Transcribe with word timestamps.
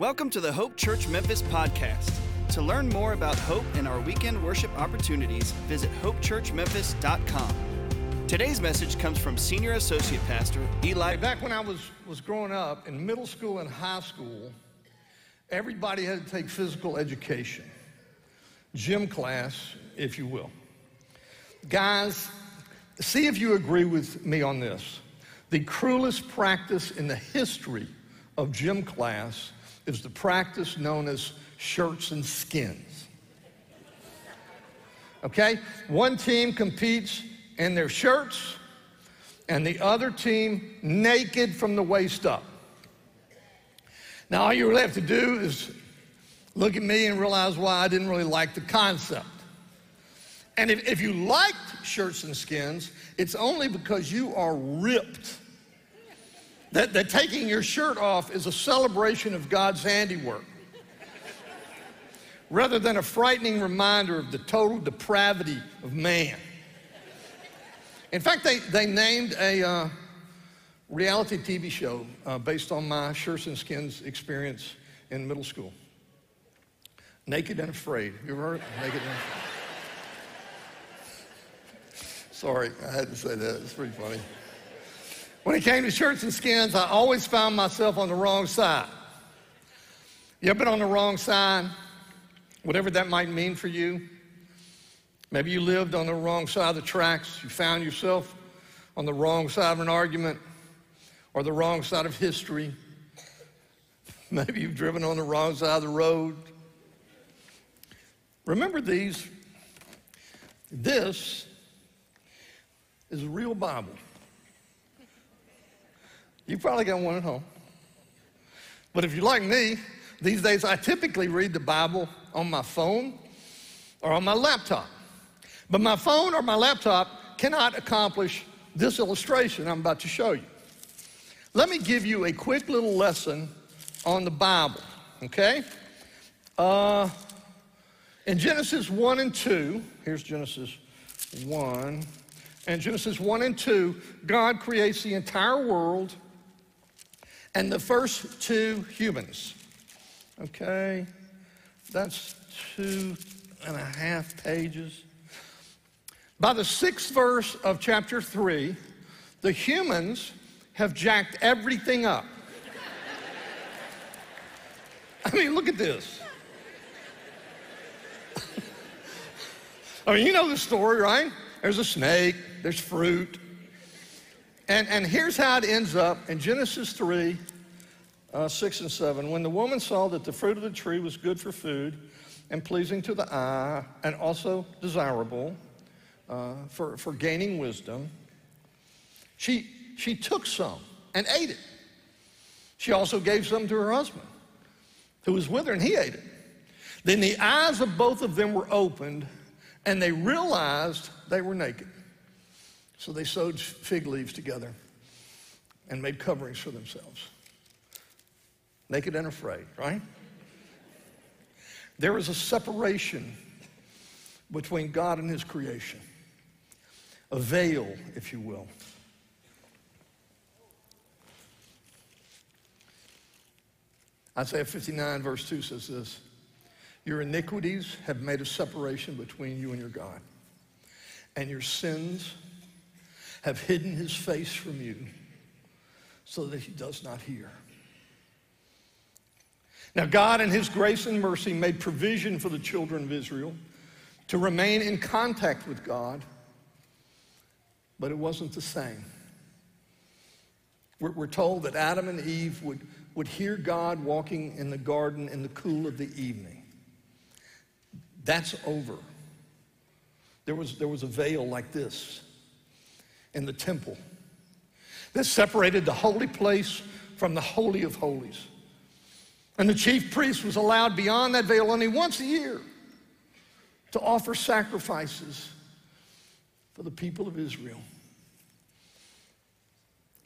Welcome 0.00 0.30
to 0.30 0.40
the 0.40 0.50
Hope 0.50 0.76
Church 0.76 1.06
Memphis 1.08 1.42
podcast. 1.42 2.10
To 2.54 2.62
learn 2.62 2.88
more 2.88 3.12
about 3.12 3.38
Hope 3.40 3.66
and 3.74 3.86
our 3.86 4.00
weekend 4.00 4.42
worship 4.42 4.70
opportunities, 4.78 5.52
visit 5.68 5.90
hopechurchmemphis.com. 6.00 7.54
Today's 8.26 8.62
message 8.62 8.98
comes 8.98 9.18
from 9.18 9.36
Senior 9.36 9.72
Associate 9.72 10.26
Pastor 10.26 10.66
Eli. 10.82 11.16
Back 11.16 11.42
when 11.42 11.52
I 11.52 11.60
was, 11.60 11.90
was 12.06 12.22
growing 12.22 12.50
up 12.50 12.88
in 12.88 13.04
middle 13.04 13.26
school 13.26 13.58
and 13.58 13.68
high 13.68 14.00
school, 14.00 14.50
everybody 15.50 16.06
had 16.06 16.24
to 16.24 16.30
take 16.30 16.48
physical 16.48 16.96
education, 16.96 17.66
gym 18.74 19.06
class, 19.06 19.74
if 19.98 20.16
you 20.16 20.26
will. 20.26 20.48
Guys, 21.68 22.30
see 23.00 23.26
if 23.26 23.36
you 23.36 23.52
agree 23.52 23.84
with 23.84 24.24
me 24.24 24.40
on 24.40 24.60
this. 24.60 25.00
The 25.50 25.60
cruelest 25.60 26.26
practice 26.26 26.90
in 26.90 27.06
the 27.06 27.16
history 27.16 27.86
of 28.38 28.50
gym 28.50 28.82
class 28.82 29.52
is 29.86 30.02
the 30.02 30.10
practice 30.10 30.78
known 30.78 31.08
as 31.08 31.32
shirts 31.56 32.10
and 32.10 32.24
skins. 32.24 33.08
Okay? 35.24 35.58
One 35.88 36.16
team 36.16 36.52
competes 36.52 37.22
in 37.58 37.74
their 37.74 37.88
shirts, 37.88 38.56
and 39.48 39.66
the 39.66 39.78
other 39.80 40.10
team 40.10 40.76
naked 40.82 41.54
from 41.54 41.76
the 41.76 41.82
waist 41.82 42.24
up. 42.24 42.44
Now, 44.30 44.44
all 44.44 44.52
you 44.52 44.68
really 44.68 44.82
have 44.82 44.94
to 44.94 45.00
do 45.00 45.40
is 45.40 45.70
look 46.54 46.76
at 46.76 46.82
me 46.82 47.06
and 47.06 47.18
realize 47.18 47.58
why 47.58 47.78
I 47.78 47.88
didn't 47.88 48.08
really 48.08 48.24
like 48.24 48.54
the 48.54 48.60
concept. 48.60 49.26
And 50.56 50.70
if, 50.70 50.86
if 50.86 51.00
you 51.00 51.12
liked 51.12 51.84
shirts 51.84 52.22
and 52.24 52.36
skins, 52.36 52.92
it's 53.18 53.34
only 53.34 53.68
because 53.68 54.12
you 54.12 54.34
are 54.34 54.54
ripped. 54.56 55.38
That, 56.72 56.92
that 56.92 57.08
taking 57.08 57.48
your 57.48 57.62
shirt 57.62 57.98
off 57.98 58.32
is 58.32 58.46
a 58.46 58.52
celebration 58.52 59.34
of 59.34 59.48
God's 59.48 59.82
handiwork 59.82 60.44
rather 62.50 62.78
than 62.78 62.96
a 62.96 63.02
frightening 63.02 63.60
reminder 63.60 64.18
of 64.18 64.30
the 64.32 64.38
total 64.38 64.78
depravity 64.78 65.58
of 65.82 65.94
man. 65.94 66.36
In 68.12 68.20
fact, 68.20 68.42
they, 68.42 68.58
they 68.58 68.86
named 68.86 69.36
a 69.38 69.62
uh, 69.62 69.88
reality 70.88 71.38
TV 71.38 71.70
show 71.70 72.04
uh, 72.26 72.38
based 72.38 72.72
on 72.72 72.88
my 72.88 73.12
shirts 73.12 73.46
and 73.46 73.56
skins 73.56 74.02
experience 74.02 74.74
in 75.10 75.26
middle 75.26 75.44
school. 75.44 75.72
Naked 77.26 77.60
and 77.60 77.70
Afraid. 77.70 78.14
You 78.26 78.32
ever 78.32 78.42
heard? 78.42 78.62
Naked 78.80 79.00
and 79.00 79.10
Afraid. 79.12 79.44
Sorry, 82.32 82.70
I 82.88 82.90
had 82.90 83.08
to 83.08 83.16
say 83.16 83.36
that. 83.36 83.60
It's 83.62 83.74
pretty 83.74 83.92
funny. 83.92 84.18
When 85.44 85.56
it 85.56 85.62
came 85.62 85.84
to 85.84 85.90
shirts 85.90 86.22
and 86.22 86.32
skins, 86.32 86.74
I 86.74 86.86
always 86.88 87.26
found 87.26 87.56
myself 87.56 87.96
on 87.96 88.08
the 88.08 88.14
wrong 88.14 88.46
side. 88.46 88.88
You 90.40 90.50
ever 90.50 90.58
been 90.58 90.68
on 90.68 90.78
the 90.78 90.86
wrong 90.86 91.16
side? 91.16 91.66
Whatever 92.62 92.90
that 92.90 93.08
might 93.08 93.30
mean 93.30 93.54
for 93.54 93.68
you. 93.68 94.02
Maybe 95.30 95.50
you 95.50 95.60
lived 95.62 95.94
on 95.94 96.06
the 96.06 96.14
wrong 96.14 96.46
side 96.46 96.70
of 96.70 96.76
the 96.76 96.82
tracks. 96.82 97.42
You 97.42 97.48
found 97.48 97.82
yourself 97.84 98.34
on 98.96 99.06
the 99.06 99.14
wrong 99.14 99.48
side 99.48 99.72
of 99.72 99.80
an 99.80 99.88
argument 99.88 100.38
or 101.32 101.42
the 101.42 101.52
wrong 101.52 101.82
side 101.82 102.04
of 102.04 102.16
history. 102.16 102.74
Maybe 104.30 104.60
you've 104.60 104.74
driven 104.74 105.04
on 105.04 105.16
the 105.16 105.22
wrong 105.22 105.54
side 105.54 105.76
of 105.76 105.82
the 105.82 105.88
road. 105.88 106.36
Remember 108.44 108.80
these. 108.82 109.26
This 110.70 111.46
is 113.08 113.22
a 113.22 113.28
real 113.28 113.54
Bible. 113.54 113.94
You 116.50 116.58
probably 116.58 116.84
got 116.84 116.98
one 116.98 117.14
at 117.14 117.22
home. 117.22 117.44
But 118.92 119.04
if 119.04 119.14
you're 119.14 119.24
like 119.24 119.44
me, 119.44 119.76
these 120.20 120.42
days 120.42 120.64
I 120.64 120.74
typically 120.74 121.28
read 121.28 121.52
the 121.52 121.60
Bible 121.60 122.08
on 122.34 122.50
my 122.50 122.62
phone 122.62 123.16
or 124.02 124.10
on 124.10 124.24
my 124.24 124.32
laptop. 124.32 124.86
But 125.70 125.80
my 125.80 125.94
phone 125.94 126.34
or 126.34 126.42
my 126.42 126.56
laptop 126.56 127.38
cannot 127.38 127.78
accomplish 127.78 128.44
this 128.74 128.98
illustration 128.98 129.68
I'm 129.68 129.78
about 129.78 130.00
to 130.00 130.08
show 130.08 130.32
you. 130.32 130.42
Let 131.54 131.68
me 131.68 131.78
give 131.78 132.04
you 132.04 132.24
a 132.24 132.32
quick 132.32 132.68
little 132.68 132.96
lesson 132.96 133.48
on 134.04 134.24
the 134.24 134.32
Bible, 134.32 134.80
okay? 135.22 135.62
Uh, 136.58 137.08
in 138.26 138.38
Genesis 138.38 138.90
1 138.90 139.20
and 139.20 139.32
2, 139.32 139.80
here's 140.04 140.24
Genesis 140.24 140.76
1. 141.44 142.02
And 142.66 142.80
Genesis 142.80 143.20
1 143.20 143.42
and 143.42 143.56
2, 143.56 144.00
God 144.26 144.58
creates 144.58 145.04
the 145.04 145.14
entire 145.14 145.64
world 145.64 146.16
and 147.54 147.70
the 147.72 147.78
first 147.78 148.40
two 148.40 148.84
humans. 148.96 149.54
Okay, 150.42 151.06
that's 151.92 152.34
two 152.74 153.16
and 153.66 153.76
a 153.76 153.84
half 153.84 154.42
pages. 154.42 155.02
By 156.38 156.52
the 156.54 156.64
sixth 156.64 157.12
verse 157.12 157.56
of 157.56 157.80
chapter 157.80 158.22
3, 158.22 158.74
the 159.42 159.52
humans 159.52 160.32
have 160.72 160.94
jacked 160.94 161.36
everything 161.42 162.06
up. 162.06 162.24
I 165.26 165.36
mean, 165.36 165.54
look 165.54 165.68
at 165.68 165.76
this. 165.76 166.20
I 170.06 170.14
mean, 170.14 170.26
you 170.26 170.32
know 170.32 170.48
the 170.48 170.56
story, 170.56 171.00
right? 171.00 171.30
There's 171.60 171.78
a 171.78 171.84
snake, 171.84 172.36
there's 172.62 172.80
fruit, 172.80 173.38
and, 174.70 174.88
and 174.88 175.04
here's 175.04 175.36
how 175.36 175.58
it 175.58 175.64
ends 175.64 175.96
up 175.96 176.30
in 176.30 176.38
Genesis 176.38 176.92
3 176.92 177.36
uh, 178.32 178.46
6 178.46 178.80
and 178.82 178.90
7. 178.90 179.28
When 179.28 179.42
the 179.42 179.50
woman 179.50 179.80
saw 179.80 180.06
that 180.06 180.22
the 180.22 180.32
fruit 180.32 180.56
of 180.56 180.62
the 180.62 180.70
tree 180.70 181.00
was 181.00 181.16
good 181.16 181.40
for 181.40 181.50
food 181.50 181.98
and 182.50 182.64
pleasing 182.64 183.02
to 183.02 183.12
the 183.12 183.24
eye 183.34 183.84
and 184.04 184.14
also 184.14 184.64
desirable 184.80 185.56
uh, 186.28 186.54
for, 186.68 186.96
for 186.96 187.12
gaining 187.12 187.58
wisdom, 187.58 188.08
she, 189.36 189.66
she 189.96 190.14
took 190.14 190.46
some 190.46 190.78
and 191.16 191.26
ate 191.36 191.50
it. 191.50 191.58
She 192.78 192.92
also 192.92 193.18
gave 193.18 193.48
some 193.48 193.66
to 193.66 193.74
her 193.74 193.90
husband 193.90 194.26
who 195.24 195.32
was 195.32 195.48
with 195.48 195.66
her 195.66 195.72
and 195.72 195.82
he 195.82 195.96
ate 195.96 196.14
it. 196.14 196.22
Then 197.02 197.18
the 197.18 197.36
eyes 197.38 197.80
of 197.80 197.98
both 197.98 198.22
of 198.22 198.36
them 198.36 198.54
were 198.54 198.68
opened 198.70 199.26
and 199.84 200.00
they 200.00 200.12
realized 200.12 201.10
they 201.28 201.40
were 201.40 201.56
naked. 201.56 201.88
So 203.00 203.12
they 203.12 203.24
sewed 203.24 203.58
fig 203.58 204.06
leaves 204.06 204.30
together 204.30 204.74
and 205.88 206.02
made 206.02 206.18
coverings 206.18 206.58
for 206.58 206.70
themselves. 206.70 207.28
Naked 208.90 209.16
and 209.16 209.26
afraid, 209.26 209.64
right? 209.78 210.02
There 211.98 212.18
is 212.18 212.28
a 212.28 212.34
separation 212.34 213.34
between 214.50 214.90
God 214.90 215.18
and 215.18 215.30
his 215.30 215.42
creation, 215.42 215.98
a 217.32 217.38
veil, 217.38 217.88
if 218.16 218.34
you 218.34 218.40
will. 218.40 218.68
Isaiah 224.36 224.66
59, 224.66 225.22
verse 225.22 225.48
2 225.48 225.62
says 225.62 225.88
this 225.88 226.20
Your 227.06 227.22
iniquities 227.22 227.96
have 228.04 228.20
made 228.20 228.42
a 228.42 228.46
separation 228.46 229.14
between 229.14 229.58
you 229.58 229.70
and 229.70 229.80
your 229.80 229.88
God, 229.88 230.20
and 231.34 231.48
your 231.48 231.62
sins 231.62 232.34
have 233.42 233.60
hidden 233.60 233.94
his 233.94 234.14
face 234.14 234.52
from 234.52 234.80
you 234.80 234.96
so 236.24 236.46
that 236.46 236.60
he 236.60 236.72
does 236.72 237.02
not 237.02 237.20
hear. 237.20 237.50
Now, 239.94 240.06
God, 240.06 240.40
in 240.40 240.50
his 240.50 240.68
grace 240.68 241.06
and 241.06 241.20
mercy, 241.20 241.52
made 241.52 241.80
provision 241.80 242.38
for 242.38 242.48
the 242.48 242.58
children 242.58 243.04
of 243.04 243.12
Israel 243.12 243.52
to 244.28 244.38
remain 244.38 244.82
in 244.82 244.98
contact 244.98 245.66
with 245.66 245.82
God, 245.82 246.22
but 247.98 248.12
it 248.12 248.18
wasn't 248.18 248.52
the 248.52 248.60
same. 248.60 249.04
We're, 251.00 251.10
we're 251.10 251.26
told 251.26 251.64
that 251.64 251.74
Adam 251.74 252.08
and 252.08 252.20
Eve 252.24 252.62
would, 252.62 252.86
would 253.16 253.26
hear 253.26 253.56
God 253.56 254.04
walking 254.04 254.56
in 254.56 254.70
the 254.70 254.78
garden 254.78 255.28
in 255.28 255.42
the 255.42 255.48
cool 255.48 255.88
of 255.88 255.98
the 255.98 256.10
evening. 256.14 256.62
That's 258.24 258.54
over. 258.66 258.96
There 260.44 260.54
was, 260.54 260.78
there 260.78 260.88
was 260.88 261.02
a 261.02 261.08
veil 261.08 261.46
like 261.46 261.72
this 261.72 262.20
in 263.34 263.46
the 263.46 263.52
temple 263.52 263.96
that 265.12 265.24
separated 265.24 265.84
the 265.84 265.92
holy 265.92 266.26
place 266.26 266.82
from 267.16 267.34
the 267.34 267.40
Holy 267.40 267.82
of 267.82 267.96
Holies. 267.96 268.46
And 269.58 269.68
the 269.68 269.74
chief 269.74 270.10
priest 270.10 270.44
was 270.44 270.56
allowed 270.56 270.96
beyond 270.96 271.34
that 271.34 271.44
veil 271.44 271.70
only 271.70 271.88
once 271.88 272.20
a 272.20 272.24
year 272.24 272.60
to 273.90 274.00
offer 274.00 274.34
sacrifices 274.34 275.50
for 276.74 276.82
the 276.82 276.90
people 276.90 277.26
of 277.26 277.38
Israel. 277.38 277.80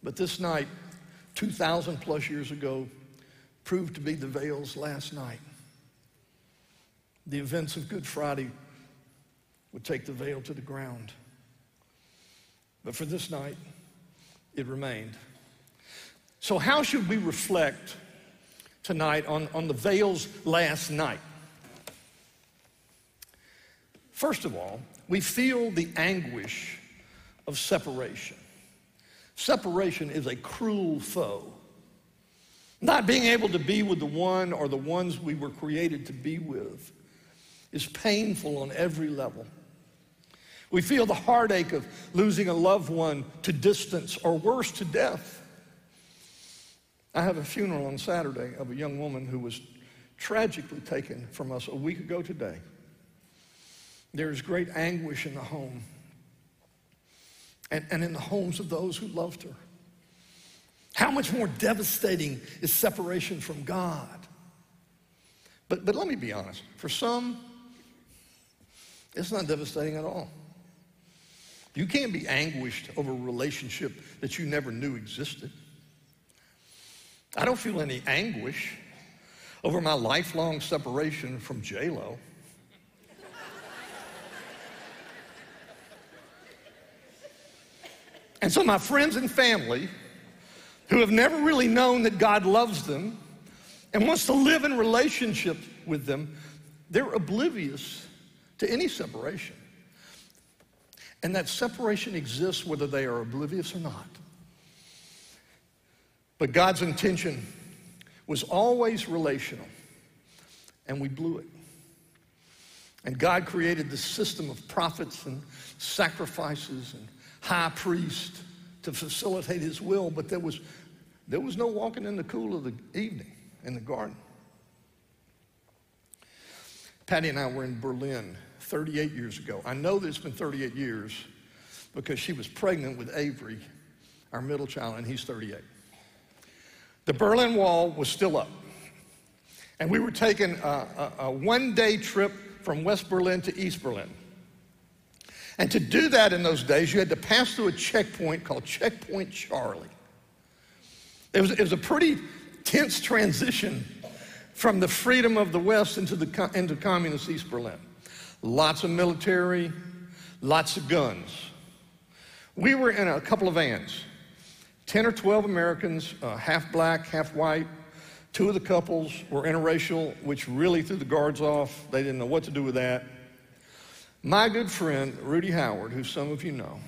But 0.03 0.17
this 0.17 0.39
night, 0.39 0.69
2,000 1.35 2.01
plus 2.01 2.29
years 2.29 2.51
ago, 2.51 2.87
proved 3.65 3.95
to 3.95 4.01
be 4.01 4.15
the 4.15 4.27
veil's 4.27 4.77
last 4.77 5.15
night. 5.15 5.41
The 7.27 7.39
events 7.39 7.77
of 7.77 7.89
Good 7.89 8.07
Friday 8.07 8.51
would 9.73 9.83
take 9.83 10.05
the 10.05 10.13
veil 10.13 10.43
to 10.43 10.53
the 10.53 10.61
ground. 10.61 11.13
But 12.85 12.95
for 12.95 13.05
this 13.05 13.31
night, 13.31 13.57
it 14.55 14.67
remained. 14.67 15.15
So, 16.41 16.59
how 16.59 16.83
should 16.83 17.09
we 17.09 17.17
reflect 17.17 17.97
tonight 18.85 19.27
on, 19.27 19.49
on 19.55 19.67
the 19.67 19.75
veil's 19.75 20.29
last 20.45 20.91
night. 20.91 21.19
First 24.13 24.45
of 24.45 24.55
all, 24.55 24.79
we 25.09 25.21
feel 25.21 25.71
the 25.73 25.89
anguish 25.97 26.79
of 27.49 27.59
separation. 27.59 28.37
Separation 29.37 30.11
is 30.11 30.27
a 30.27 30.37
cruel 30.37 31.01
foe. 31.01 31.53
Not 32.81 33.07
being 33.07 33.25
able 33.25 33.49
to 33.49 33.59
be 33.59 33.83
with 33.83 33.99
the 33.99 34.07
one 34.07 34.53
or 34.53 34.69
the 34.69 34.77
ones 34.77 35.19
we 35.19 35.35
were 35.35 35.51
created 35.51 36.07
to 36.07 36.13
be 36.13 36.39
with 36.39 36.93
is 37.73 37.87
painful 37.87 38.59
on 38.59 38.71
every 38.73 39.09
level. 39.09 39.47
We 40.71 40.83
feel 40.83 41.07
the 41.07 41.15
heartache 41.15 41.73
of 41.73 41.87
losing 42.15 42.49
a 42.49 42.55
loved 42.55 42.91
one 42.91 43.25
to 43.43 43.53
distance 43.53 44.17
or 44.19 44.39
worse, 44.39 44.71
to 44.73 44.85
death. 44.85 45.43
I 47.15 47.23
have 47.23 47.37
a 47.37 47.45
funeral 47.45 47.87
on 47.87 47.99
Saturday 47.99 48.55
of 48.59 48.71
a 48.71 48.75
young 48.75 48.99
woman 48.99 49.27
who 49.27 49.39
was 49.39 49.61
tragically 50.17 50.81
taken 50.81 51.27
from 51.29 51.53
us 51.53 51.69
a 51.69 51.75
week 51.75 52.01
ago 52.01 52.23
today. 52.23 52.59
There 54.13 54.31
is 54.31 54.43
great 54.43 54.69
anguish 54.75 55.27
in 55.27 55.35
the 55.35 55.41
home 55.41 55.83
and, 57.71 57.85
and 57.91 58.05
in 58.05 58.13
the 58.13 58.21
homes 58.21 58.61
of 58.61 58.69
those 58.69 58.97
who 58.97 59.07
loved 59.09 59.43
her. 59.43 59.55
How 60.95 61.11
much 61.11 61.33
more 61.33 61.49
devastating 61.59 62.41
is 62.61 62.73
separation 62.73 63.41
from 63.41 63.65
God? 63.65 64.27
But, 65.69 65.85
but 65.85 65.95
let 65.95 66.07
me 66.07 66.15
be 66.15 66.33
honest. 66.33 66.63
For 66.77 66.89
some, 66.89 67.39
it's 69.15 69.33
not 69.33 69.47
devastating 69.47 69.97
at 69.97 70.05
all. 70.05 70.29
You 71.75 71.87
can't 71.87 72.13
be 72.13 72.27
anguished 72.29 72.91
over 72.97 73.11
a 73.11 73.17
relationship 73.17 73.93
that 74.21 74.39
you 74.39 74.47
never 74.47 74.71
knew 74.71 74.95
existed. 74.95 75.51
I 77.37 77.45
don't 77.45 77.59
feel 77.59 77.81
any 77.81 78.01
anguish 78.07 78.79
over 79.65 79.81
my 79.81 79.93
lifelong 79.95 80.61
separation 80.61 81.41
from 81.41 81.63
J-Lo. 81.63 82.19
And 88.41 88.53
so 88.53 88.63
my 88.63 88.77
friends 88.77 89.17
and 89.17 89.29
family 89.29 89.89
who 90.91 91.01
have 91.01 91.11
never 91.11 91.39
really 91.39 91.67
known 91.67 92.03
that 92.03 92.19
God 92.19 92.45
loves 92.45 92.87
them 92.87 93.19
and 93.95 94.07
wants 94.07 94.27
to 94.27 94.35
live 94.35 94.65
in 94.65 94.77
relationship 94.77 95.57
with 95.87 96.05
them, 96.05 96.37
they're 96.91 97.15
oblivious 97.15 98.07
to 98.59 98.71
any 98.71 98.87
separation. 98.87 99.57
And 101.25 101.35
that 101.35 101.49
separation 101.49 102.15
exists 102.15 102.67
whether 102.67 102.87
they 102.87 103.07
are 103.07 103.23
oblivious 103.23 103.75
or 103.75 103.79
not. 103.79 104.07
But 106.39 106.53
God's 106.53 106.83
intention 106.83 107.47
was 108.27 108.43
always 108.43 109.09
relational, 109.09 109.67
and 110.87 111.01
we 111.01 111.09
blew 111.09 111.39
it. 111.39 111.47
And 113.07 113.19
God 113.19 113.47
created 113.47 113.91
this 113.91 114.05
system 114.05 114.51
of 114.51 114.69
prophets 114.69 115.25
and 115.25 115.43
sacrifices 115.79 116.93
and 116.93 117.09
high 117.41 117.73
priest 117.75 118.43
to 118.83 118.93
facilitate 118.93 119.63
his 119.63 119.81
will, 119.81 120.11
but 120.11 120.29
there 120.29 120.39
was, 120.39 120.61
there 121.27 121.41
was 121.41 121.57
no 121.57 121.67
walking 121.67 122.05
in 122.05 122.17
the 122.17 122.25
cool 122.25 122.55
of 122.55 122.65
the 122.65 122.75
evening 122.93 123.33
in 123.65 123.75
the 123.75 123.81
garden. 123.81 124.17
Patty 127.07 127.31
and 127.31 127.39
I 127.39 127.47
were 127.47 127.65
in 127.65 127.81
Berlin 127.81 128.37
38 128.65 129.13
years 129.13 129.39
ago. 129.39 129.61
I 129.65 129.75
know 129.75 129.99
that 129.99 130.09
it's 130.09 130.19
been 130.19 130.33
38 130.33 130.75
years 130.75 131.13
because 131.95 132.19
she 132.19 132.33
was 132.33 132.49
pregnant 132.49 132.99
with 132.99 133.15
Avery, 133.17 133.59
our 134.33 134.43
middle 134.43 134.67
child, 134.67 134.97
and 134.97 135.07
he's 135.07 135.25
38. 135.25 135.59
The 137.05 137.13
Berlin 137.13 137.55
Wall 137.55 137.91
was 137.91 138.09
still 138.09 138.37
up. 138.37 138.49
And 139.81 139.91
we 139.91 139.99
were 139.99 140.11
taking 140.11 140.57
a, 140.63 140.87
a, 141.19 141.25
a 141.25 141.31
one 141.31 141.75
day 141.75 141.97
trip 141.97 142.33
from 142.63 142.85
West 142.85 143.11
Berlin 143.11 143.43
to 143.43 143.57
East 143.59 143.83
Berlin. 143.83 144.09
And 145.59 145.71
to 145.71 145.79
do 145.79 146.09
that 146.09 146.33
in 146.33 146.43
those 146.43 146.63
days, 146.63 146.93
you 146.93 146.99
had 146.99 147.11
to 147.11 147.17
pass 147.17 147.55
through 147.55 147.69
a 147.69 147.73
checkpoint 147.73 148.45
called 148.45 148.65
Checkpoint 148.65 149.31
Charlie. 149.31 149.89
It 151.33 151.41
was, 151.41 151.51
it 151.51 151.61
was 151.61 151.73
a 151.73 151.77
pretty 151.77 152.19
tense 152.65 153.01
transition 153.01 153.85
from 154.55 154.81
the 154.81 154.89
freedom 154.89 155.37
of 155.37 155.53
the 155.53 155.59
West 155.59 155.99
into, 155.99 156.17
the, 156.17 156.51
into 156.55 156.77
communist 156.77 157.29
East 157.29 157.51
Berlin. 157.51 157.79
Lots 158.45 158.85
of 158.85 158.91
military, 158.91 159.73
lots 160.43 160.77
of 160.77 160.87
guns. 160.87 161.51
We 162.57 162.75
were 162.75 162.91
in 162.91 163.09
a 163.09 163.19
couple 163.19 163.49
of 163.49 163.55
vans, 163.55 164.05
10 164.85 165.07
or 165.07 165.13
12 165.13 165.47
Americans, 165.47 166.15
uh, 166.23 166.37
half 166.37 166.71
black, 166.71 167.07
half 167.07 167.35
white. 167.35 167.67
Two 168.35 168.49
of 168.49 168.53
the 168.53 168.61
couples 168.61 169.15
were 169.31 169.45
interracial, 169.45 170.15
which 170.23 170.47
really 170.47 170.83
threw 170.83 170.97
the 170.97 171.07
guards 171.07 171.41
off. 171.41 171.87
They 171.91 172.03
didn't 172.03 172.19
know 172.19 172.27
what 172.27 172.43
to 172.43 172.51
do 172.51 172.63
with 172.63 172.75
that. 172.75 173.07
My 174.23 174.51
good 174.51 174.71
friend, 174.71 175.19
Rudy 175.23 175.51
Howard, 175.51 175.93
who 175.93 176.05
some 176.05 176.31
of 176.31 176.45
you 176.45 176.53
know, 176.53 176.79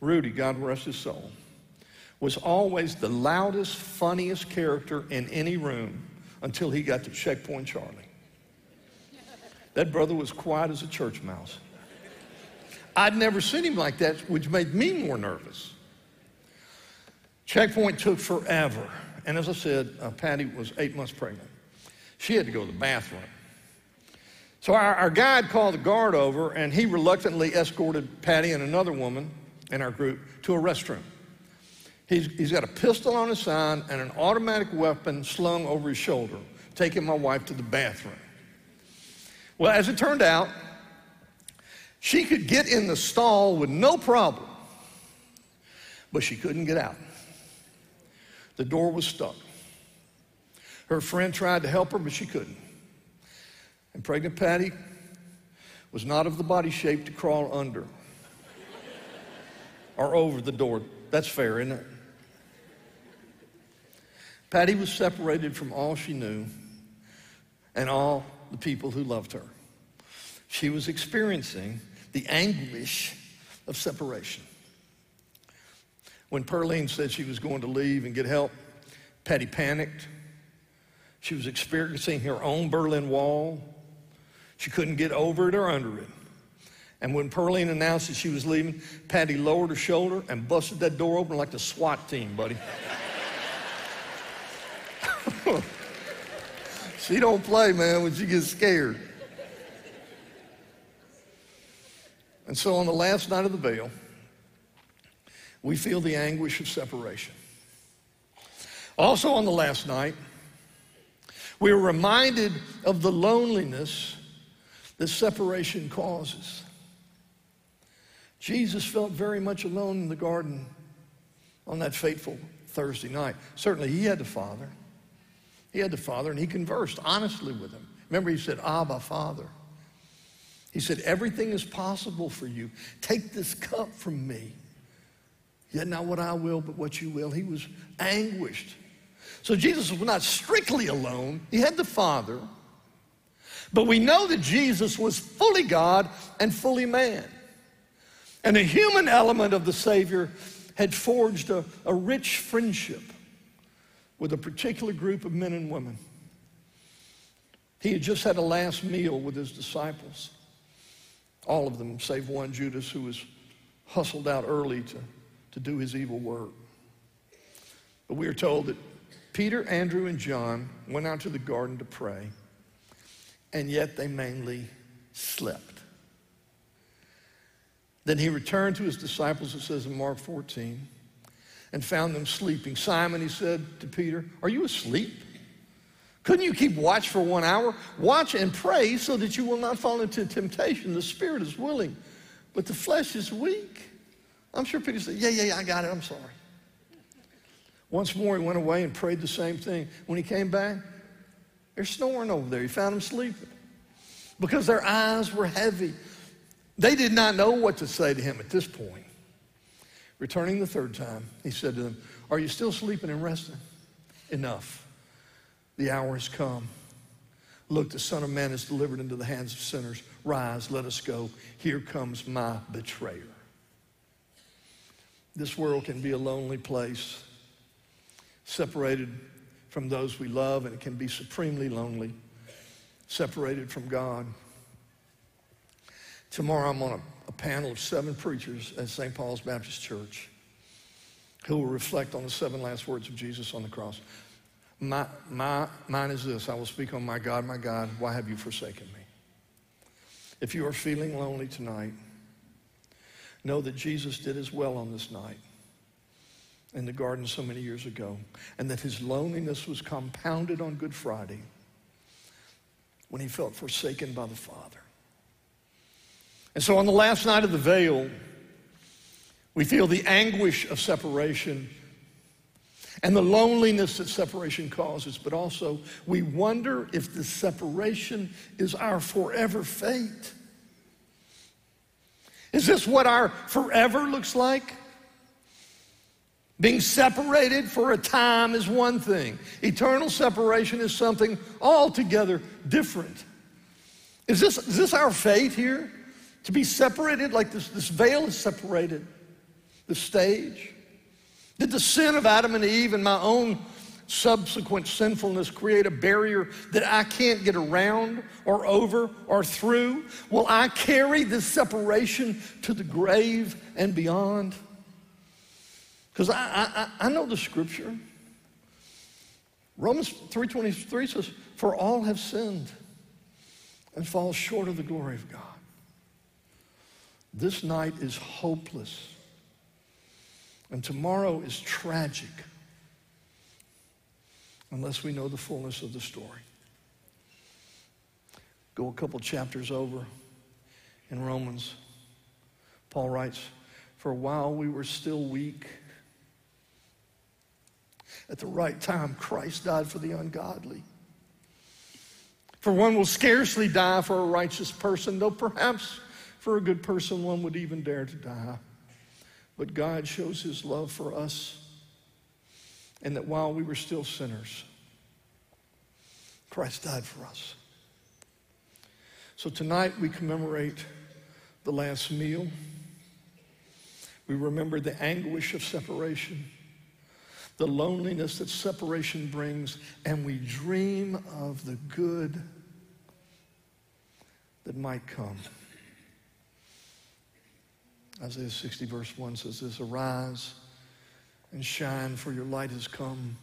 Rudy, 0.00 0.30
God 0.30 0.56
rest 0.56 0.86
his 0.86 0.96
soul, 0.96 1.30
was 2.20 2.38
always 2.38 2.94
the 2.94 3.10
loudest, 3.10 3.76
funniest 3.76 4.48
character 4.48 5.04
in 5.10 5.28
any 5.28 5.58
room 5.58 6.02
until 6.40 6.70
he 6.70 6.82
got 6.82 7.04
to 7.04 7.10
Checkpoint 7.10 7.66
Charlie. 7.66 8.08
That 9.74 9.92
brother 9.92 10.14
was 10.14 10.32
quiet 10.32 10.70
as 10.70 10.82
a 10.82 10.86
church 10.86 11.22
mouse. 11.22 11.58
I'd 12.96 13.16
never 13.16 13.40
seen 13.40 13.64
him 13.64 13.76
like 13.76 13.98
that, 13.98 14.18
which 14.30 14.48
made 14.48 14.72
me 14.72 14.92
more 14.92 15.18
nervous. 15.18 15.72
Checkpoint 17.44 17.98
took 17.98 18.18
forever. 18.18 18.88
And 19.26 19.36
as 19.36 19.48
I 19.48 19.52
said, 19.52 19.94
uh, 20.00 20.10
Patty 20.10 20.46
was 20.46 20.72
eight 20.78 20.94
months 20.94 21.12
pregnant. 21.12 21.48
She 22.18 22.34
had 22.34 22.46
to 22.46 22.52
go 22.52 22.60
to 22.64 22.70
the 22.70 22.78
bathroom. 22.78 23.22
So 24.60 24.74
our, 24.74 24.94
our 24.94 25.10
guide 25.10 25.50
called 25.50 25.74
the 25.74 25.78
guard 25.78 26.14
over, 26.14 26.52
and 26.52 26.72
he 26.72 26.86
reluctantly 26.86 27.54
escorted 27.54 28.22
Patty 28.22 28.52
and 28.52 28.62
another 28.62 28.92
woman 28.92 29.30
in 29.70 29.82
our 29.82 29.90
group 29.90 30.20
to 30.42 30.54
a 30.54 30.58
restroom. 30.58 31.02
He's, 32.06 32.26
he's 32.32 32.52
got 32.52 32.64
a 32.64 32.68
pistol 32.68 33.14
on 33.16 33.28
his 33.28 33.40
side 33.40 33.82
and 33.90 34.00
an 34.00 34.10
automatic 34.12 34.68
weapon 34.72 35.24
slung 35.24 35.66
over 35.66 35.88
his 35.88 35.98
shoulder, 35.98 36.38
taking 36.74 37.04
my 37.04 37.14
wife 37.14 37.44
to 37.46 37.54
the 37.54 37.62
bathroom. 37.62 38.14
Well, 39.58 39.72
as 39.72 39.88
it 39.88 39.96
turned 39.96 40.22
out, 40.22 40.48
she 42.00 42.24
could 42.24 42.46
get 42.46 42.68
in 42.68 42.86
the 42.86 42.96
stall 42.96 43.56
with 43.56 43.70
no 43.70 43.96
problem, 43.96 44.46
but 46.12 46.22
she 46.22 46.36
couldn't 46.36 46.64
get 46.64 46.76
out. 46.76 46.96
The 48.56 48.64
door 48.64 48.92
was 48.92 49.06
stuck. 49.06 49.36
Her 50.88 51.00
friend 51.00 51.32
tried 51.32 51.62
to 51.62 51.68
help 51.68 51.92
her, 51.92 51.98
but 51.98 52.12
she 52.12 52.26
couldn't. 52.26 52.56
And 53.94 54.04
pregnant 54.04 54.36
Patty 54.36 54.72
was 55.92 56.04
not 56.04 56.26
of 56.26 56.36
the 56.36 56.44
body 56.44 56.70
shape 56.70 57.06
to 57.06 57.12
crawl 57.12 57.56
under 57.56 57.84
or 59.96 60.14
over 60.14 60.40
the 60.40 60.52
door. 60.52 60.82
That's 61.10 61.28
fair, 61.28 61.60
isn't 61.60 61.72
it? 61.72 61.86
Patty 64.50 64.74
was 64.74 64.92
separated 64.92 65.56
from 65.56 65.72
all 65.72 65.94
she 65.94 66.12
knew 66.12 66.46
and 67.74 67.88
all 67.88 68.24
the 68.54 68.58
people 68.58 68.92
who 68.92 69.02
loved 69.02 69.32
her. 69.32 69.42
She 70.46 70.70
was 70.70 70.86
experiencing 70.86 71.80
the 72.12 72.24
anguish 72.28 73.16
of 73.66 73.76
separation. 73.76 74.44
When 76.28 76.44
Pearline 76.44 76.86
said 76.86 77.10
she 77.10 77.24
was 77.24 77.40
going 77.40 77.62
to 77.62 77.66
leave 77.66 78.04
and 78.04 78.14
get 78.14 78.26
help, 78.26 78.52
Patty 79.24 79.46
panicked. 79.46 80.06
She 81.18 81.34
was 81.34 81.48
experiencing 81.48 82.20
her 82.20 82.40
own 82.44 82.70
Berlin 82.70 83.08
Wall. 83.08 83.60
She 84.56 84.70
couldn't 84.70 84.96
get 84.96 85.10
over 85.10 85.48
it 85.48 85.56
or 85.56 85.68
under 85.68 85.98
it. 85.98 86.08
And 87.00 87.12
when 87.12 87.30
Pearline 87.30 87.70
announced 87.70 88.06
that 88.06 88.14
she 88.14 88.28
was 88.28 88.46
leaving, 88.46 88.80
Patty 89.08 89.36
lowered 89.36 89.70
her 89.70 89.76
shoulder 89.76 90.22
and 90.28 90.46
busted 90.46 90.78
that 90.78 90.96
door 90.96 91.18
open 91.18 91.36
like 91.36 91.50
the 91.50 91.58
SWAT 91.58 92.08
team, 92.08 92.36
buddy. 92.36 92.56
she 97.06 97.20
don't 97.20 97.42
play, 97.44 97.72
man, 97.72 98.02
when 98.02 98.14
she 98.14 98.26
gets 98.26 98.46
scared. 98.46 98.98
And 102.46 102.56
so 102.56 102.76
on 102.76 102.86
the 102.86 102.92
last 102.92 103.30
night 103.30 103.44
of 103.44 103.52
the 103.52 103.58
veil, 103.58 103.90
we 105.62 105.76
feel 105.76 106.00
the 106.00 106.16
anguish 106.16 106.60
of 106.60 106.68
separation. 106.68 107.34
Also 108.96 109.32
on 109.32 109.44
the 109.44 109.50
last 109.50 109.86
night, 109.86 110.14
we 111.60 111.70
are 111.70 111.78
reminded 111.78 112.52
of 112.84 113.02
the 113.02 113.12
loneliness 113.12 114.16
that 114.98 115.08
separation 115.08 115.88
causes. 115.88 116.62
Jesus 118.38 118.84
felt 118.84 119.12
very 119.12 119.40
much 119.40 119.64
alone 119.64 120.02
in 120.02 120.08
the 120.08 120.16
garden 120.16 120.66
on 121.66 121.78
that 121.78 121.94
fateful 121.94 122.38
Thursday 122.68 123.08
night. 123.08 123.36
Certainly, 123.56 123.88
he 123.88 124.04
had 124.04 124.18
the 124.18 124.24
Father. 124.24 124.68
He 125.74 125.80
had 125.80 125.90
the 125.90 125.96
Father, 125.96 126.30
and 126.30 126.38
he 126.38 126.46
conversed 126.46 127.00
honestly 127.04 127.52
with 127.52 127.72
him. 127.72 127.84
Remember, 128.08 128.30
he 128.30 128.38
said, 128.38 128.60
Abba, 128.64 129.00
Father. 129.00 129.48
He 130.72 130.78
said, 130.78 131.00
Everything 131.00 131.50
is 131.50 131.64
possible 131.64 132.30
for 132.30 132.46
you. 132.46 132.70
Take 133.00 133.32
this 133.32 133.54
cup 133.54 133.92
from 133.92 134.26
me. 134.26 134.52
Yet 135.72 135.88
not 135.88 136.04
what 136.04 136.20
I 136.20 136.32
will, 136.32 136.60
but 136.60 136.78
what 136.78 137.02
you 137.02 137.10
will. 137.10 137.32
He 137.32 137.42
was 137.42 137.66
anguished. 137.98 138.76
So 139.42 139.56
Jesus 139.56 139.90
was 139.90 140.00
not 140.02 140.22
strictly 140.22 140.86
alone, 140.86 141.44
he 141.50 141.58
had 141.58 141.76
the 141.76 141.84
Father. 141.84 142.38
But 143.72 143.88
we 143.88 143.98
know 143.98 144.28
that 144.28 144.40
Jesus 144.40 144.96
was 144.96 145.18
fully 145.18 145.64
God 145.64 146.08
and 146.38 146.54
fully 146.54 146.86
man. 146.86 147.24
And 148.44 148.54
the 148.54 148.62
human 148.62 149.08
element 149.08 149.52
of 149.52 149.64
the 149.64 149.72
Savior 149.72 150.30
had 150.76 150.94
forged 150.94 151.50
a, 151.50 151.64
a 151.84 151.92
rich 151.92 152.38
friendship 152.38 153.02
with 154.18 154.32
a 154.32 154.36
particular 154.36 154.92
group 154.92 155.24
of 155.24 155.32
men 155.32 155.52
and 155.52 155.70
women. 155.70 155.98
He 157.80 157.92
had 157.92 158.02
just 158.02 158.24
had 158.24 158.36
a 158.36 158.40
last 158.42 158.82
meal 158.82 159.20
with 159.20 159.36
his 159.36 159.52
disciples, 159.52 160.30
all 161.46 161.66
of 161.66 161.76
them, 161.76 162.00
save 162.00 162.28
one, 162.28 162.52
Judas, 162.52 162.90
who 162.90 163.02
was 163.02 163.22
hustled 163.86 164.26
out 164.26 164.44
early 164.46 164.80
to, 164.82 164.96
to 165.52 165.60
do 165.60 165.76
his 165.76 165.94
evil 165.94 166.18
work. 166.18 166.50
But 168.08 168.14
we 168.14 168.26
are 168.26 168.34
told 168.34 168.66
that 168.66 168.76
Peter, 169.34 169.68
Andrew, 169.68 170.06
and 170.06 170.18
John 170.18 170.68
went 170.88 171.06
out 171.06 171.20
to 171.20 171.28
the 171.28 171.38
garden 171.38 171.76
to 171.78 171.84
pray, 171.84 172.28
and 173.52 173.70
yet 173.70 173.96
they 173.96 174.06
mainly 174.06 174.64
slept. 175.12 175.80
Then 178.04 178.18
he 178.18 178.28
returned 178.28 178.76
to 178.76 178.82
his 178.82 178.96
disciples, 178.96 179.54
it 179.54 179.60
says 179.60 179.86
in 179.86 179.96
Mark 179.96 180.18
14, 180.18 180.88
and 181.74 181.84
found 181.84 182.14
them 182.14 182.24
sleeping. 182.24 182.76
Simon, 182.76 183.20
he 183.20 183.28
said 183.28 183.66
to 183.80 183.88
Peter, 183.88 184.24
Are 184.44 184.48
you 184.48 184.64
asleep? 184.64 185.12
Couldn't 186.22 186.44
you 186.44 186.54
keep 186.54 186.76
watch 186.76 187.08
for 187.08 187.20
one 187.20 187.42
hour? 187.42 187.74
Watch 187.98 188.36
and 188.36 188.54
pray 188.54 188.96
so 188.96 189.16
that 189.16 189.36
you 189.36 189.44
will 189.44 189.56
not 189.56 189.76
fall 189.76 190.00
into 190.00 190.24
temptation. 190.24 190.94
The 190.94 191.02
spirit 191.02 191.42
is 191.42 191.58
willing, 191.58 191.96
but 192.54 192.64
the 192.64 192.72
flesh 192.72 193.16
is 193.16 193.32
weak. 193.32 193.82
I'm 194.54 194.64
sure 194.64 194.80
Peter 194.80 195.00
said, 195.00 195.16
Yeah, 195.16 195.30
yeah, 195.30 195.42
yeah, 195.42 195.56
I 195.56 195.64
got 195.64 195.84
it. 195.84 195.88
I'm 195.88 196.00
sorry. 196.00 196.20
Once 197.90 198.14
more, 198.14 198.38
he 198.38 198.44
went 198.44 198.56
away 198.56 198.84
and 198.84 198.94
prayed 198.94 199.20
the 199.20 199.28
same 199.28 199.58
thing. 199.58 199.88
When 200.06 200.16
he 200.16 200.22
came 200.22 200.52
back, 200.52 200.76
they're 201.74 201.84
snoring 201.84 202.30
over 202.30 202.48
there. 202.48 202.62
He 202.62 202.68
found 202.68 202.94
them 202.94 203.00
sleeping 203.00 203.48
because 204.38 204.64
their 204.66 204.84
eyes 204.84 205.34
were 205.34 205.46
heavy. 205.46 205.92
They 206.78 206.94
did 206.94 207.12
not 207.12 207.34
know 207.34 207.50
what 207.50 207.78
to 207.78 207.88
say 207.88 208.14
to 208.14 208.22
him 208.22 208.38
at 208.38 208.48
this 208.48 208.68
point. 208.68 209.04
Returning 210.18 210.60
the 210.60 210.66
third 210.66 210.94
time, 210.94 211.24
he 211.42 211.50
said 211.50 211.74
to 211.74 211.82
them, 211.82 211.96
Are 212.30 212.38
you 212.38 212.48
still 212.48 212.72
sleeping 212.72 213.10
and 213.10 213.22
resting? 213.22 213.56
Enough. 214.30 214.86
The 215.76 215.90
hour 215.90 216.14
has 216.14 216.28
come. 216.28 216.68
Look, 217.68 217.90
the 217.90 217.98
Son 217.98 218.22
of 218.22 218.30
Man 218.30 218.52
is 218.52 218.64
delivered 218.64 219.00
into 219.00 219.16
the 219.16 219.24
hands 219.24 219.52
of 219.52 219.58
sinners. 219.58 220.02
Rise, 220.24 220.70
let 220.70 220.84
us 220.84 221.00
go. 221.00 221.30
Here 221.58 221.80
comes 221.80 222.26
my 222.26 222.58
betrayer. 222.70 223.26
This 225.34 225.58
world 225.58 225.84
can 225.84 226.00
be 226.00 226.12
a 226.12 226.18
lonely 226.18 226.58
place 226.58 227.24
separated 228.44 229.08
from 229.68 229.88
those 229.88 230.20
we 230.20 230.28
love, 230.28 230.66
and 230.66 230.74
it 230.74 230.80
can 230.80 230.94
be 230.94 231.08
supremely 231.08 231.68
lonely, 231.68 232.14
separated 233.08 233.70
from 233.70 233.88
God. 233.88 234.26
Tomorrow 236.30 236.70
I'm 236.70 236.82
on 236.82 236.92
a, 236.92 237.00
panel 237.36 237.72
of 237.72 237.78
seven 237.78 238.14
preachers 238.14 238.72
at 238.78 238.88
St. 238.88 239.14
Paul's 239.14 239.40
Baptist 239.40 239.82
Church 239.82 240.28
who 241.46 241.58
will 241.58 241.66
reflect 241.66 242.14
on 242.14 242.22
the 242.22 242.30
seven 242.30 242.62
last 242.62 242.88
words 242.88 243.08
of 243.08 243.14
Jesus 243.14 243.54
on 243.54 243.62
the 243.62 243.68
cross. 243.68 244.00
My, 244.80 245.06
my, 245.30 245.68
mine 245.88 246.10
is 246.10 246.24
this 246.24 246.48
I 246.48 246.54
will 246.54 246.66
speak 246.66 246.94
on 246.94 247.04
my 247.04 247.18
God, 247.18 247.44
my 247.44 247.56
God, 247.56 247.88
why 247.98 248.12
have 248.12 248.28
you 248.28 248.36
forsaken 248.36 248.86
me? 248.86 249.00
If 250.40 250.54
you 250.54 250.66
are 250.66 250.72
feeling 250.72 251.18
lonely 251.18 251.46
tonight, 251.46 251.92
know 253.44 253.60
that 253.60 253.76
Jesus 253.76 254.18
did 254.18 254.36
as 254.36 254.52
well 254.52 254.76
on 254.76 254.90
this 254.90 255.10
night 255.10 255.38
in 256.72 256.86
the 256.86 256.92
garden 256.92 257.26
so 257.26 257.42
many 257.42 257.60
years 257.60 257.86
ago, 257.86 258.18
and 258.58 258.68
that 258.70 258.80
his 258.80 259.00
loneliness 259.00 259.68
was 259.68 259.80
compounded 259.80 260.60
on 260.60 260.74
Good 260.74 260.94
Friday 260.94 261.40
when 263.10 263.20
he 263.20 263.28
felt 263.28 263.54
forsaken 263.54 264.12
by 264.12 264.26
the 264.26 264.34
Father. 264.34 264.80
And 266.54 266.62
so 266.62 266.78
on 266.78 266.86
the 266.86 266.92
last 266.92 267.26
night 267.26 267.44
of 267.44 267.52
the 267.52 267.58
veil, 267.58 268.08
we 269.54 269.64
feel 269.64 269.86
the 269.86 270.04
anguish 270.06 270.68
of 270.70 270.80
separation 270.80 271.68
and 273.02 273.14
the 273.14 273.22
loneliness 273.22 273.98
that 273.98 274.08
separation 274.08 274.70
causes, 274.70 275.18
but 275.18 275.32
also 275.32 275.78
we 276.06 276.22
wonder 276.22 276.88
if 276.92 277.14
the 277.14 277.24
separation 277.24 278.32
is 278.58 278.74
our 278.74 279.00
forever 279.00 279.62
fate. 279.62 280.32
Is 282.52 282.66
this 282.66 282.86
what 282.86 283.06
our 283.06 283.30
forever 283.48 284.00
looks 284.04 284.36
like? 284.36 284.74
Being 286.60 286.80
separated 286.80 287.64
for 287.64 287.92
a 287.92 287.98
time 287.98 288.54
is 288.54 288.68
one 288.68 289.00
thing. 289.00 289.40
Eternal 289.62 290.08
separation 290.08 290.80
is 290.80 290.94
something 290.94 291.36
altogether 291.60 292.40
different. 292.68 293.24
Is 294.28 294.38
this, 294.38 294.56
is 294.56 294.76
this 294.76 294.94
our 294.94 295.10
fate 295.10 295.52
here? 295.52 295.90
To 296.44 296.52
be 296.52 296.64
separated 296.64 297.32
like 297.32 297.50
this, 297.50 297.68
this 297.68 297.88
veil 297.88 298.24
is 298.24 298.36
separated, 298.36 299.06
the 299.86 299.94
stage? 299.94 300.72
Did 301.58 301.70
the 301.70 301.80
sin 301.80 302.14
of 302.14 302.26
Adam 302.26 302.54
and 302.54 302.64
Eve 302.64 302.94
and 302.94 303.02
my 303.02 303.20
own 303.20 303.58
subsequent 304.06 304.86
sinfulness 304.86 305.50
create 305.50 305.86
a 305.86 305.90
barrier 305.90 306.50
that 306.72 306.84
I 306.84 307.04
can't 307.04 307.42
get 307.44 307.56
around 307.56 308.22
or 308.44 308.66
over 308.66 309.10
or 309.26 309.42
through? 309.42 310.04
Will 310.30 310.46
I 310.48 310.68
carry 310.68 311.24
this 311.24 311.46
separation 311.46 312.42
to 312.62 312.74
the 312.74 312.84
grave 312.84 313.56
and 313.76 313.94
beyond? 313.94 314.54
Because 316.12 316.28
I, 316.28 316.68
I, 317.00 317.06
I 317.06 317.08
know 317.08 317.24
the 317.24 317.36
scripture. 317.36 317.96
Romans 319.76 320.12
3.23 320.12 321.08
says, 321.08 321.30
for 321.56 321.74
all 321.74 322.02
have 322.02 322.20
sinned 322.20 322.70
and 323.96 324.06
fall 324.06 324.32
short 324.32 324.68
of 324.68 324.76
the 324.76 324.82
glory 324.82 325.14
of 325.14 325.30
God. 325.30 325.53
This 327.36 327.64
night 327.64 327.94
is 328.00 328.16
hopeless. 328.16 329.08
And 330.70 330.82
tomorrow 330.82 331.40
is 331.40 331.58
tragic 331.60 332.30
unless 334.70 335.02
we 335.02 335.12
know 335.12 335.28
the 335.28 335.36
fullness 335.36 335.82
of 335.82 335.92
the 335.92 336.00
story. 336.00 336.40
Go 338.74 338.88
a 338.88 338.92
couple 338.92 339.18
chapters 339.20 339.70
over 339.70 340.04
in 341.10 341.24
Romans. 341.24 341.74
Paul 342.90 343.10
writes, 343.10 343.40
For 343.98 344.14
while 344.14 344.54
we 344.54 344.68
were 344.68 344.84
still 344.84 345.24
weak, 345.24 345.66
at 348.30 348.38
the 348.38 348.46
right 348.46 348.80
time, 348.80 349.16
Christ 349.18 349.64
died 349.64 349.86
for 349.86 349.98
the 349.98 350.12
ungodly. 350.12 350.82
For 352.60 352.72
one 352.72 352.96
will 352.96 353.04
scarcely 353.04 353.68
die 353.68 354.00
for 354.00 354.18
a 354.18 354.24
righteous 354.24 354.72
person, 354.72 355.18
though 355.18 355.30
perhaps 355.30 356.00
for 356.44 356.58
a 356.58 356.60
good 356.60 356.82
person 356.82 357.24
one 357.24 357.42
would 357.42 357.56
even 357.56 357.82
dare 357.82 358.04
to 358.04 358.16
die. 358.16 358.58
But 359.56 359.72
God 359.72 360.06
shows 360.06 360.42
his 360.42 360.62
love 360.62 360.92
for 360.92 361.14
us, 361.14 361.56
and 363.00 363.16
that 363.16 363.26
while 363.26 363.54
we 363.54 363.62
were 363.62 363.74
still 363.74 364.04
sinners, 364.04 364.62
Christ 366.50 366.84
died 366.84 367.06
for 367.06 367.24
us. 367.24 367.54
So 369.36 369.48
tonight 369.48 369.98
we 369.98 370.10
commemorate 370.10 370.84
the 371.64 371.72
last 371.72 372.10
meal. 372.10 372.46
We 374.28 374.34
remember 374.34 374.80
the 374.80 375.02
anguish 375.02 375.54
of 375.54 375.64
separation 375.64 376.44
the 377.56 377.66
loneliness 377.66 378.38
that 378.38 378.48
separation 378.48 379.28
brings, 379.28 379.78
and 380.04 380.26
we 380.26 380.38
dream 380.38 381.24
of 381.40 381.64
the 381.64 381.76
good 381.88 382.42
that 384.64 384.76
might 384.76 385.06
come. 385.06 385.36
Isaiah 388.22 388.50
60, 388.50 388.86
verse 388.86 389.18
1 389.18 389.36
says 389.36 389.60
this 389.60 389.80
Arise 389.80 390.54
and 391.52 391.64
shine, 391.64 392.16
for 392.16 392.32
your 392.32 392.44
light 392.44 392.70
has 392.70 392.86
come, 392.86 393.36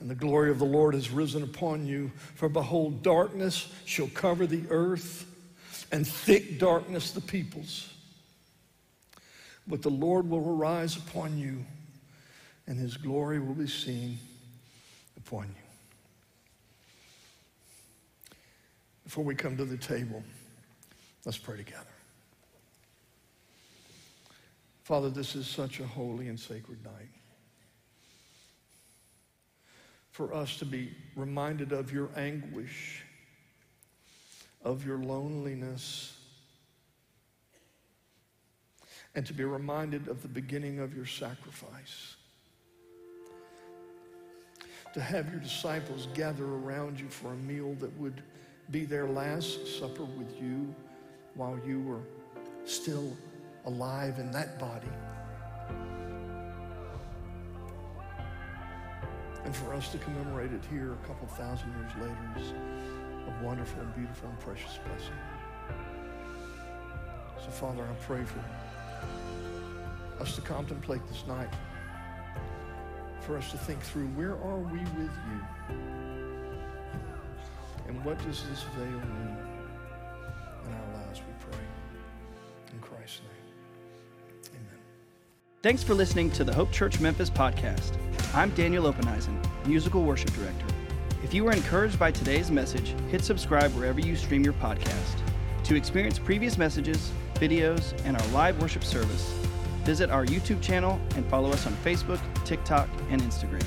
and 0.00 0.10
the 0.10 0.14
glory 0.14 0.50
of 0.50 0.58
the 0.58 0.64
Lord 0.64 0.94
has 0.94 1.10
risen 1.10 1.42
upon 1.42 1.86
you. 1.86 2.10
For 2.34 2.48
behold, 2.48 3.02
darkness 3.02 3.72
shall 3.84 4.08
cover 4.08 4.46
the 4.46 4.64
earth, 4.68 5.26
and 5.90 6.06
thick 6.06 6.58
darkness 6.58 7.12
the 7.12 7.20
peoples. 7.20 7.92
But 9.66 9.82
the 9.82 9.90
Lord 9.90 10.28
will 10.28 10.48
arise 10.48 10.96
upon 10.96 11.38
you 11.38 11.64
and 12.66 12.78
his 12.78 12.96
glory 12.96 13.38
will 13.38 13.54
be 13.54 13.68
seen 13.68 14.18
upon 15.16 15.44
you. 15.44 15.54
Before 19.04 19.24
we 19.24 19.34
come 19.34 19.56
to 19.56 19.64
the 19.64 19.76
table, 19.76 20.22
let's 21.24 21.38
pray 21.38 21.56
together. 21.56 21.95
Father, 24.86 25.10
this 25.10 25.34
is 25.34 25.48
such 25.48 25.80
a 25.80 25.84
holy 25.84 26.28
and 26.28 26.38
sacred 26.38 26.78
night. 26.84 27.10
For 30.12 30.32
us 30.32 30.58
to 30.58 30.64
be 30.64 30.94
reminded 31.16 31.72
of 31.72 31.92
your 31.92 32.08
anguish, 32.16 33.02
of 34.62 34.86
your 34.86 34.98
loneliness, 34.98 36.16
and 39.16 39.26
to 39.26 39.32
be 39.32 39.42
reminded 39.42 40.06
of 40.06 40.22
the 40.22 40.28
beginning 40.28 40.78
of 40.78 40.94
your 40.94 41.06
sacrifice. 41.06 42.14
to 44.94 45.00
have 45.02 45.28
your 45.30 45.40
disciples 45.40 46.06
gather 46.14 46.46
around 46.46 46.98
you 46.98 47.08
for 47.08 47.32
a 47.32 47.36
meal 47.36 47.74
that 47.80 47.94
would 47.98 48.22
be 48.70 48.84
their 48.84 49.08
last 49.08 49.66
supper 49.78 50.04
with 50.04 50.40
you 50.40 50.72
while 51.34 51.58
you 51.66 51.80
were 51.82 52.00
still 52.64 53.14
alive 53.66 54.18
in 54.18 54.30
that 54.30 54.58
body. 54.58 54.88
And 59.44 59.54
for 59.54 59.74
us 59.74 59.92
to 59.92 59.98
commemorate 59.98 60.52
it 60.52 60.62
here 60.70 60.92
a 60.92 61.06
couple 61.06 61.28
thousand 61.28 61.72
years 61.72 61.92
later 62.00 62.16
is 62.40 62.52
a 62.52 63.44
wonderful 63.44 63.82
and 63.82 63.94
beautiful 63.94 64.28
and 64.28 64.40
precious 64.40 64.78
blessing. 64.86 65.14
So, 67.44 67.50
Father, 67.50 67.82
I 67.82 67.94
pray 68.04 68.24
for 68.24 68.42
us 70.20 70.34
to 70.34 70.40
contemplate 70.40 71.06
this 71.08 71.24
night, 71.26 71.50
for 73.20 73.36
us 73.36 73.50
to 73.50 73.58
think 73.58 73.80
through 73.82 74.06
where 74.08 74.32
are 74.32 74.58
we 74.58 74.78
with 74.78 75.12
you? 75.28 75.40
And 77.88 78.04
what 78.04 78.18
does 78.24 78.42
this 78.48 78.64
veil 78.76 78.86
mean 78.88 79.36
in 80.66 80.72
our 80.72 81.04
lives, 81.04 81.20
we 81.20 81.50
pray. 81.50 81.64
In 82.72 82.80
Christ's 82.80 83.20
name. 83.20 83.45
Thanks 85.66 85.82
for 85.82 85.94
listening 85.94 86.30
to 86.30 86.44
the 86.44 86.54
Hope 86.54 86.70
Church 86.70 87.00
Memphis 87.00 87.28
podcast. 87.28 87.98
I'm 88.32 88.50
Daniel 88.50 88.84
Openeisen, 88.84 89.36
Musical 89.66 90.04
Worship 90.04 90.30
Director. 90.30 90.66
If 91.24 91.34
you 91.34 91.42
were 91.42 91.50
encouraged 91.50 91.98
by 91.98 92.12
today's 92.12 92.52
message, 92.52 92.94
hit 93.10 93.24
subscribe 93.24 93.74
wherever 93.74 93.98
you 93.98 94.14
stream 94.14 94.44
your 94.44 94.52
podcast. 94.52 95.18
To 95.64 95.74
experience 95.74 96.20
previous 96.20 96.56
messages, 96.56 97.10
videos, 97.34 98.00
and 98.04 98.16
our 98.16 98.28
live 98.28 98.62
worship 98.62 98.84
service, 98.84 99.32
visit 99.82 100.08
our 100.08 100.24
YouTube 100.24 100.62
channel 100.62 101.00
and 101.16 101.26
follow 101.26 101.50
us 101.50 101.66
on 101.66 101.72
Facebook, 101.78 102.20
TikTok, 102.44 102.88
and 103.10 103.20
Instagram. 103.20 103.66